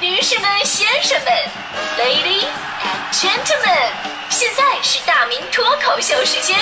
[0.00, 1.30] 女士们、先生们
[1.98, 2.46] ，Ladies
[2.80, 3.92] and Gentlemen，
[4.30, 6.56] 现在是大明脱口秀时间，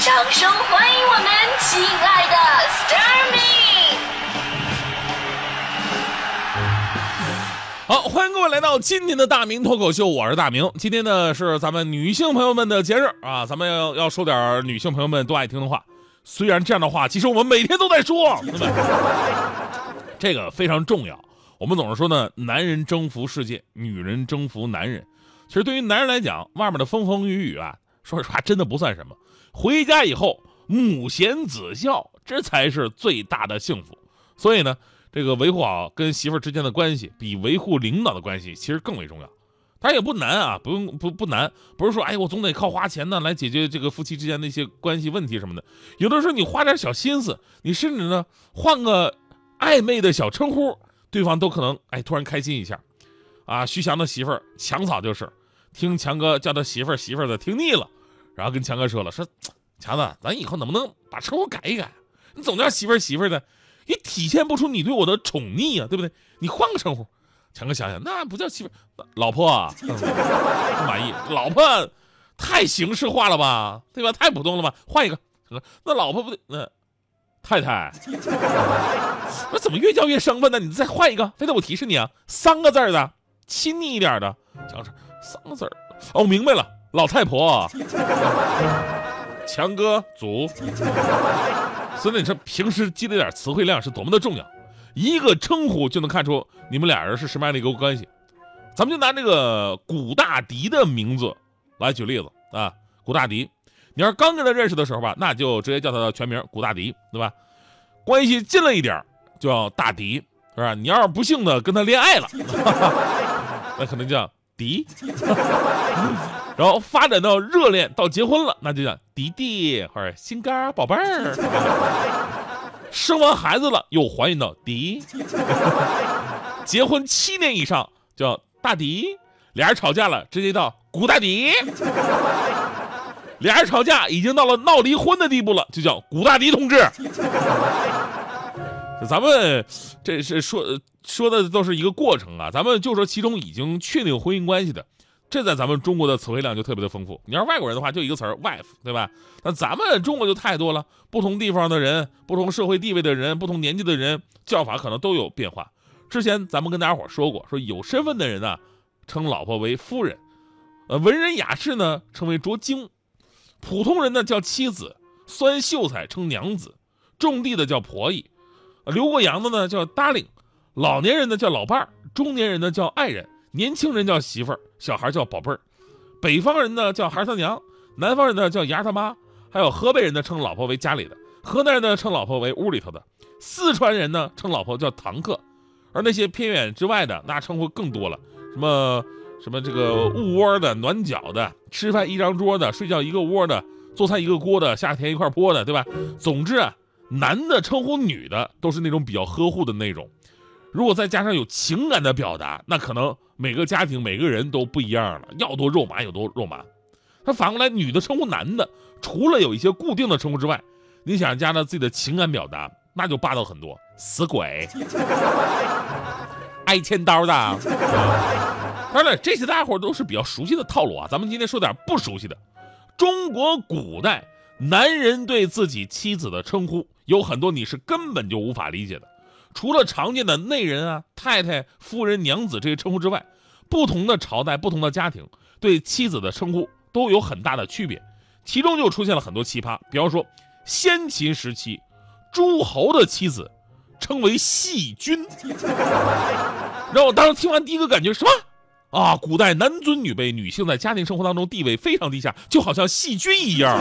[0.00, 1.24] 掌声欢迎我们
[1.58, 2.36] 亲爱的
[2.84, 3.96] Starmy！
[7.86, 10.70] 好，欢迎各位来到今天的大明脱口秀，我是大明。
[10.78, 15.82] 今天呢是咱们女性朋友们的节日啊，咱们要要说点女性朋友们都爱听的话。
[16.24, 18.38] 虽然这样的话，其实我们每天都在说，
[20.18, 21.18] 这个非常重要。
[21.58, 25.06] 我们总是说呢，男人征服世界，女人征服男人。
[25.48, 29.16] 其实对于男人来讲，外面的风风雨雨啊，说实话真的不算什么。
[29.52, 33.96] 回家以后，母贤子孝，这才是最大的幸福。
[34.36, 34.76] 所以呢，
[35.10, 39.30] 这个维护好跟媳妇之间的关系，比维护领导的关系其实更为重要。
[39.78, 45.64] 当然也不难啊，不用不不难，不是说哎我总得靠花钱呢来解决这个夫妻之间的一些关系问题什么的。
[45.98, 49.14] 有的时候你花点小心思，你甚至呢换个
[49.58, 50.76] 暧昧的小称呼。
[51.16, 52.78] 对方都可能哎突然开心一下，
[53.46, 55.32] 啊，徐翔的媳妇儿强嫂就是
[55.72, 57.88] 听强哥叫他媳妇儿媳妇儿的听腻了，
[58.34, 59.26] 然后跟强哥说了说，
[59.78, 61.90] 强子，咱以后能不能把称呼改一改？
[62.34, 63.42] 你总叫媳妇儿媳妇儿的，
[63.86, 66.12] 也体现不出你对我的宠溺啊，对不对？
[66.38, 67.06] 你换个称呼。
[67.54, 69.86] 强哥想想，那不叫媳妇儿，老婆啊，不
[70.86, 71.90] 满意，老婆
[72.36, 74.12] 太形式化了吧，对吧？
[74.12, 74.74] 太普通了吧？
[74.86, 75.18] 换一个，
[75.82, 76.70] 那老婆不对，那。
[77.48, 77.92] 太太，
[79.52, 80.58] 我怎么越叫越生分呢？
[80.58, 82.10] 你再换一个，非得我提示你啊？
[82.26, 83.12] 三个字的，
[83.46, 84.34] 亲昵一点的，
[84.68, 84.90] 强哥，
[85.22, 85.70] 三个字儿。
[86.12, 87.70] 哦，明白了，老太婆，
[89.46, 90.48] 强哥祖。
[91.96, 94.44] 所以你说平时积累点词汇量是多么的重要，
[94.94, 98.08] 一个称呼就能看出你们俩人是什么样的一个关系。
[98.74, 101.32] 咱们就拿这个古大迪的名字
[101.78, 102.72] 来举例子啊，
[103.04, 103.48] 古大迪。
[103.98, 107.32] 你要是刚跟他认识的时候吧，那就直接叫他的全名古大迪，对吧？
[108.04, 109.02] 关系近了一点，
[109.40, 110.22] 叫大迪，
[110.54, 110.74] 是吧？
[110.74, 112.28] 你要是不幸的跟他恋爱了，
[113.78, 114.86] 那可能叫迪。
[116.58, 121.34] 然后发展到热恋到结婚了，那就叫迪迪或者心肝宝贝儿。
[122.90, 125.02] 生完孩子了又怀孕到迪。
[126.66, 129.18] 结婚七年以上叫大迪，
[129.54, 131.50] 俩人吵架了直接到古大迪。
[133.40, 136.76] 俩人吵架已经到了闹离婚的地步了，就叫古大迪同志。
[139.06, 139.64] 咱们
[140.02, 140.64] 这是说
[141.04, 144.86] 说的都是一个过程啊，咱们就说其中已经确定婚姻关系的，
[145.28, 147.20] 这在咱们中国的词汇量就特别的丰富。
[147.26, 149.10] 你要是外国人的话，就一个词儿 wife，对吧？
[149.44, 155.70] 那咱们中国就太多了，不同地方的人、不同社会地位的人、不同年纪的人，叫法可能都有变化。
[156.08, 158.56] 之前咱们跟大家伙说过，说有身份的人呢，
[159.06, 160.16] 称老婆为夫人，
[160.88, 162.88] 呃，文人雅士呢称为卓经。
[163.60, 164.96] 普通人呢叫妻子，
[165.26, 166.74] 酸秀才称娘子，
[167.18, 168.24] 种地的叫婆姨，
[168.86, 170.26] 留过洋的呢叫搭领，
[170.74, 175.60] 老年人呢叫老伴儿，中年人呢叫爱人，年轻人叫媳妇儿，小孩叫宝贝儿。
[176.22, 177.60] 北方人呢叫孩儿他娘，
[177.96, 179.16] 南方人呢叫爷他妈，
[179.50, 183.02] 还有河北人呢称老婆为家里的，河南人呢称老婆为屋里头的，
[183.40, 185.40] 四川人呢称老婆叫堂客，
[185.92, 188.18] 而那些偏远之外的那称呼更多了，
[188.54, 189.04] 什么？
[189.42, 193.62] 什么这个捂窝的、暖脚的、吃饭一张桌的、睡觉一个窝的、
[193.94, 195.84] 做菜一个锅的、夏天一块泼的，对吧？
[196.18, 196.74] 总之啊，
[197.10, 200.08] 男的称呼女的都是那种比较呵护的那种。
[200.72, 206.62] 如果再加上有情感的表达，那可能每个家庭每个人都不一样了，要多肉麻有多肉麻。
[207.24, 208.68] 他反过来，女的称呼男的，
[209.00, 210.60] 除了有一些固定的称呼之外，
[211.04, 213.78] 你想加上自己的情感表达，那就霸道很多。
[213.96, 214.68] 死鬼，
[216.66, 217.58] 挨千刀的。
[218.96, 221.06] 当然，这些大家伙都是比较熟悉的套路啊。
[221.10, 222.34] 咱们今天说点不熟悉的。
[222.96, 224.24] 中国古代
[224.56, 229.06] 男人对自己妻子的称呼有很多你是根本就无法理解的。
[229.52, 233.26] 除了常见的内人啊、太太、夫人、娘子这些称呼之外，
[233.68, 235.28] 不同的朝代、不同的家庭
[235.60, 238.02] 对妻子的称呼都有很大的区别。
[238.46, 240.24] 其中就出现了很多奇葩，比方说
[240.64, 241.78] 先秦时期
[242.32, 243.50] 诸侯的妻子
[244.00, 245.22] 称为细君，
[246.94, 248.30] 让我当时听完第一个感觉什么？
[248.96, 253.78] 啊，古代男尊女卑，女性在家庭生活当中地位非常低下，就好像细菌一样，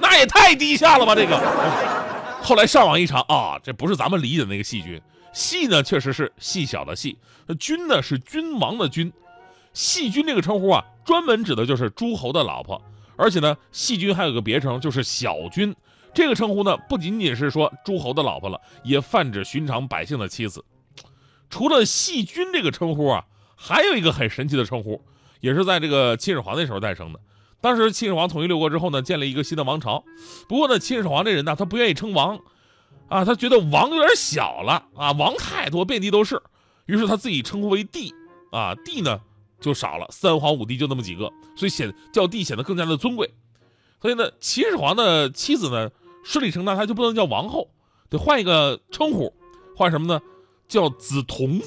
[0.00, 1.14] 那也太低下了吧？
[1.14, 1.40] 这个，
[2.42, 5.00] 后来上网一查啊，这不是咱们理解的那个细菌，
[5.32, 7.16] 细呢确实是细小的细，
[7.46, 9.12] 那君呢是君王的君，
[9.72, 12.82] 细菌这个称呼啊，专门指的就是诸侯的老婆，
[13.16, 15.72] 而且呢，细菌还有个别称就是小君，
[16.12, 20.64] 这个称呼呢不仅仅是说诸侯的老婆了，也泛指寻常百姓的妻子。
[21.48, 23.24] 除了细菌这个称呼啊。
[23.60, 25.02] 还有一个很神奇的称呼，
[25.40, 27.18] 也是在这个秦始皇那时候诞生的。
[27.60, 30.04] 当时秦始皇统一六国之后呢，建立一个新的王朝。
[30.48, 32.38] 不过呢，秦始皇这人呢，他不愿意称王，
[33.08, 36.40] 啊，他觉得王有点小了啊，王太多，遍地都是。
[36.86, 38.14] 于是他自己称呼为帝
[38.52, 39.20] 啊，帝呢
[39.60, 43.34] 就少了，三皇五帝就那么几个，所以显叫帝显得更加的尊贵。
[44.00, 45.90] 所以呢，秦始皇的妻子呢，
[46.22, 47.68] 顺理成章他就不能叫王后，
[48.08, 49.34] 得换一个称呼，
[49.76, 50.20] 换什么呢？
[50.68, 51.60] 叫梓潼。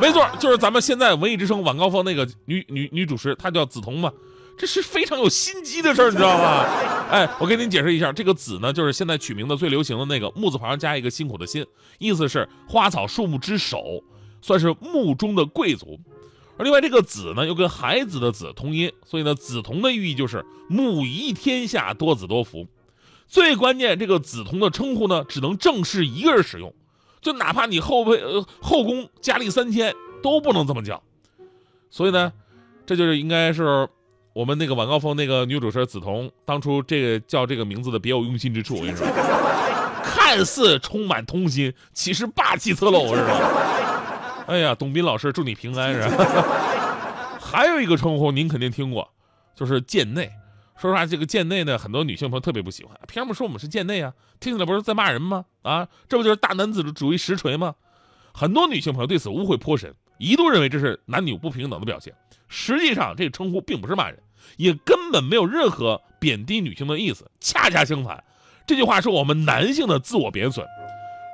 [0.00, 4.12] 没错，就是咱们现在文艺之声晚高峰那个女女女主持，她叫梓潼嘛。
[4.56, 6.64] 这是非常有心机的事儿，你知道吗？
[7.10, 11.66] 哎，我给您解释一下，这个“梓”呢，就是现在取名的最流行的那个木字旁加一个辛苦的“辛”，
[11.98, 14.04] 意思是花草树木之首，
[14.40, 15.98] 算是木中的贵族。
[16.56, 22.68] 而另外这个“子”呢，又跟孩子的“子”同音，所以呢，梓潼的寓意就是母仪天下，多子多福。
[23.26, 26.72] 最关键，这个梓潼的称呼呢，只能正式一个人使用，
[27.24, 29.92] 就哪怕你后辈呃后宫佳丽三千
[30.22, 31.02] 都不能这么叫。
[31.90, 32.32] 所以呢，
[32.86, 33.88] 这就是应该是。
[34.34, 39.06] 我们那个晚高峰那个女主持人梓潼，当初这个叫这个名字的别有用心之处，我跟你说，
[40.02, 43.40] 看似充满童心，其实霸气侧漏，是吧？
[44.48, 46.44] 哎呀，董斌老师，祝你平安，是吧？
[47.40, 49.08] 还有一个称呼您肯定听过，
[49.54, 50.28] 就是贱内。
[50.76, 54.12] 说实话，这个贱内呢，很多女性朋友特别不喜欢，凭什么说我们是贱内啊？
[54.40, 55.44] 听起来不是在骂人吗？
[55.62, 57.74] 啊，这不就是大男子主义实锤吗？
[58.32, 62.12] 很多女性朋友对此误会颇深，一度认为这是男女不平等的表现。
[62.48, 64.18] 实际上，这个称呼并不是骂人。
[64.58, 68.22] 也根本没有任何贬低女性的意思，恰恰相反，
[68.66, 70.66] 这句话是我们男性的自我贬损。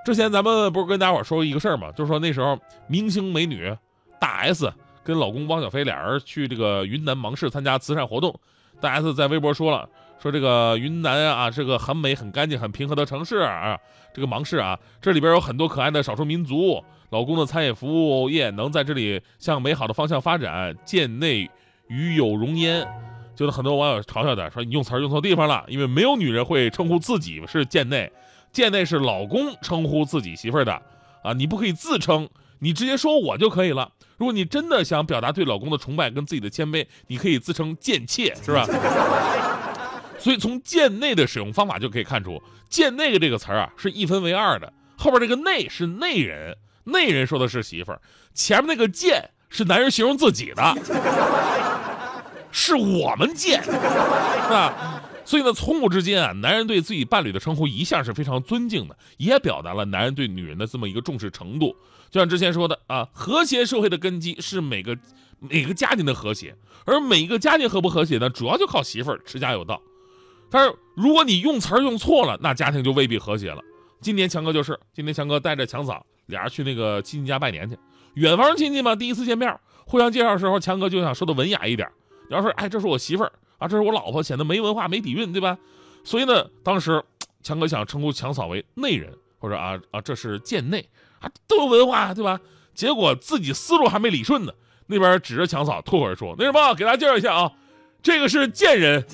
[0.06, 1.90] 之前咱们不是跟大伙说过一个事儿吗？
[1.92, 2.56] 就是说那时候
[2.86, 3.76] 明星美女
[4.20, 4.72] 大 S
[5.02, 8.38] 跟老公汪小菲俩人去这个云南芒市参加慈善活动，
[8.80, 9.88] 大 S 在微博说了，
[10.18, 13.78] 说这个云南啊是个很美、很干净、很平和的城市啊，
[14.12, 16.82] 这个芒市啊，这里边有很多可爱的少数民族。
[17.10, 21.50] 老公的餐饮服务业能在这里向美好的方向发展，贱内。
[21.92, 22.86] 与有容焉，
[23.34, 28.08] 就是很多网友嘲笑他，说你用词用错地方了，因为没有女人会称呼自己是贱内，
[28.52, 30.80] 贱内是老公称呼自己媳妇儿的，
[31.24, 32.28] 啊，你不可以自称，
[32.60, 33.90] 你直接说我就可以了。
[34.16, 38.64] 如果你真的想表达对老公的崇拜跟自己的谦卑，你可以自称贱妾，是吧？
[40.18, 46.54] 所以从贱内的使用方法就可以看出，贱内这个词儿啊是一分为二的，后边这个内是内人，
[46.84, 48.00] 内人说的是媳妇儿，
[48.34, 50.76] 前面那个贱是男人形容自己的。
[52.52, 55.00] 是我们贱，是吧？
[55.24, 61.74] 所以呢，从古至今啊，男人对自己伴侣的称呼一向是非常尊敬的，也表达了男人对女人的这么一个重视程度。
[62.10, 64.96] 就像之前说的啊，和谐社会的根基是每个
[65.38, 69.80] 每个家庭的和谐，而每一个家庭和不和谐呢，主要就靠媳妇儿持家有道。
[70.50, 73.62] 但是如果你用词用错了，那家庭就未必和谐了。
[74.00, 77.78] 今年强哥就是，今年强哥带着强嫂俩人去那个亲戚家拜年去，
[78.14, 79.56] 远房亲戚嘛，第一次见面，
[79.86, 81.88] 互相介绍的时候，强哥就想说的文雅一点。
[82.30, 85.58] 要是哎，这是我媳妇儿啊，这是我老婆，显得没文化、没底蕴，对吧？
[86.02, 87.02] 所以呢，当时
[87.42, 90.88] 强哥想称呼强嫂为内人，或者啊啊，这是贱内
[91.18, 92.38] 啊，都有文化，对吧？
[92.72, 94.52] 结果自己思路还没理顺呢，
[94.86, 97.50] 那边指着强嫂脱口而出：“那什么，给大家介绍一下啊，
[98.02, 99.04] 这个是贱人，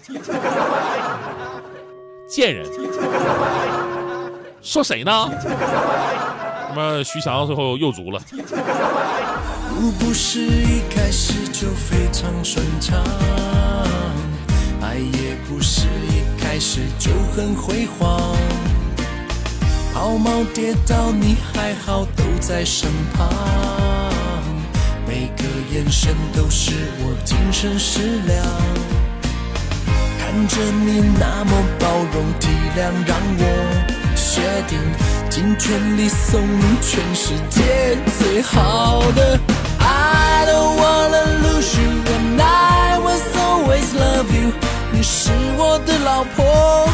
[2.28, 2.69] 贱人，
[4.61, 5.31] 说谁呢？
[5.40, 8.20] 什么徐翔最后又足了。”
[9.99, 13.02] 不是一开始就非常顺畅，
[14.81, 18.34] 爱也不是一开始就很辉煌。
[20.06, 23.28] 抛锚跌倒你还好都在身旁，
[25.04, 25.42] 每个
[25.72, 26.70] 眼神都是
[27.00, 28.46] 我精神食粮。
[30.16, 32.46] 看着你那么包容体
[32.76, 33.42] 谅，让我
[34.14, 34.78] 决定
[35.28, 39.40] 尽全力送你全世界最好的。
[39.80, 44.52] I don't wanna lose you and I will always love you。
[44.92, 46.86] 你是我的老婆，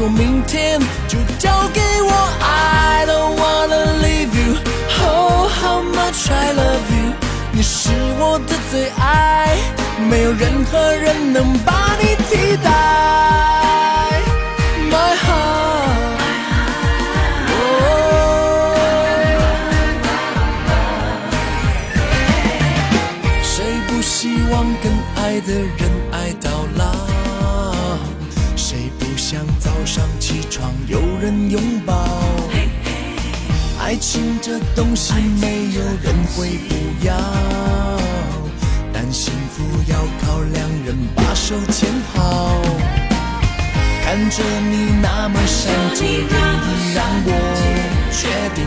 [0.00, 2.10] 注重明天就交给我。
[2.40, 4.56] I don't wanna leave you。
[5.04, 7.12] Oh how much I love you。
[7.52, 9.58] 你是我的最爱，
[10.08, 12.79] 没有任何人能把你替代。
[34.50, 36.74] 这东西没有人会不
[37.06, 37.14] 要，
[38.92, 42.60] 但幸福要靠两人把手牵好。
[44.02, 47.30] 看着你那么善解人意，让我
[48.10, 48.26] 决
[48.56, 48.66] 定，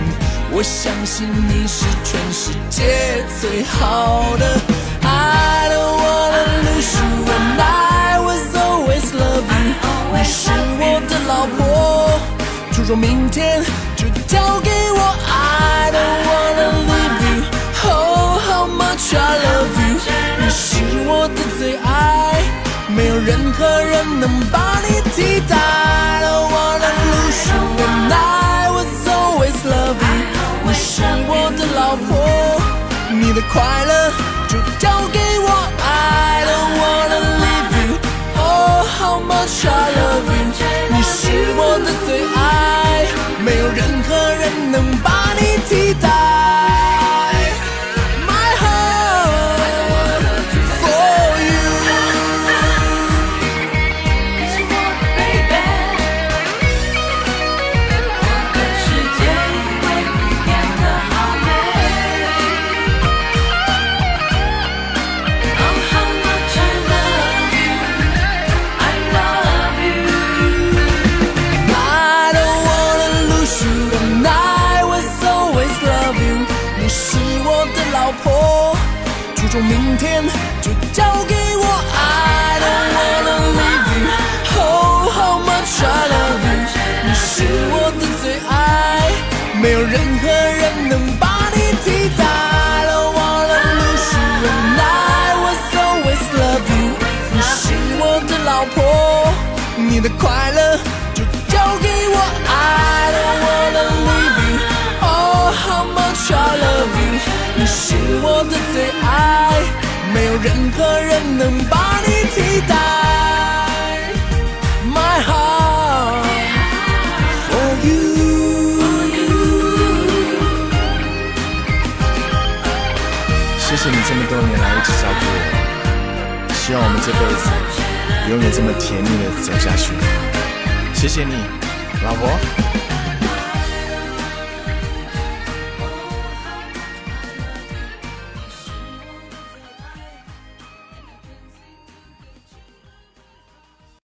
[0.54, 4.62] 我相信你是全世界最好的。
[5.02, 9.76] I don't wanna lose you and I was always love you。
[10.16, 10.50] 你是
[10.80, 12.22] 我的老婆，
[12.72, 13.62] 注重明天
[13.98, 14.72] 就交给
[19.16, 20.00] i love you
[20.40, 22.42] 你是我的最爱
[22.96, 30.14] 没有任何人能把你替代 i don't wanna lose you when i was always love you
[30.66, 32.62] 你是我的老婆
[33.12, 34.12] 你的快乐
[34.48, 35.48] 就交给我
[35.80, 37.98] i don't wanna leave you
[38.38, 40.44] oh how much i love you
[40.90, 43.08] 你是我的最爱
[43.44, 46.53] 没有任何人能把你替代
[79.44, 80.24] 注重明天
[80.62, 81.66] 就交给我。
[81.94, 84.08] I don't wanna leave you,
[84.56, 86.64] oh how much I love you。
[87.04, 89.12] 你是我的最爱，
[89.62, 92.24] 没有任何人能把你替代。
[92.24, 96.96] I don't wanna lose you, and I will always love you。
[97.34, 98.80] 你是我的老婆，
[99.76, 100.80] 你的快乐
[101.14, 102.16] 就交给我。
[102.48, 104.56] I don't wanna leave you,
[105.02, 106.34] oh how much I
[106.64, 107.43] love you。
[107.56, 109.62] 你是我的最爱，
[110.14, 112.76] 没有任何人能把你替代。
[114.86, 116.26] My heart
[117.48, 117.92] for you。
[123.60, 127.44] 谢谢你这么多年来一直照顾我，希望我们这辈子
[128.30, 129.94] 永远这么甜蜜的走下去。
[130.94, 131.34] 谢谢你，
[132.04, 132.73] 老婆。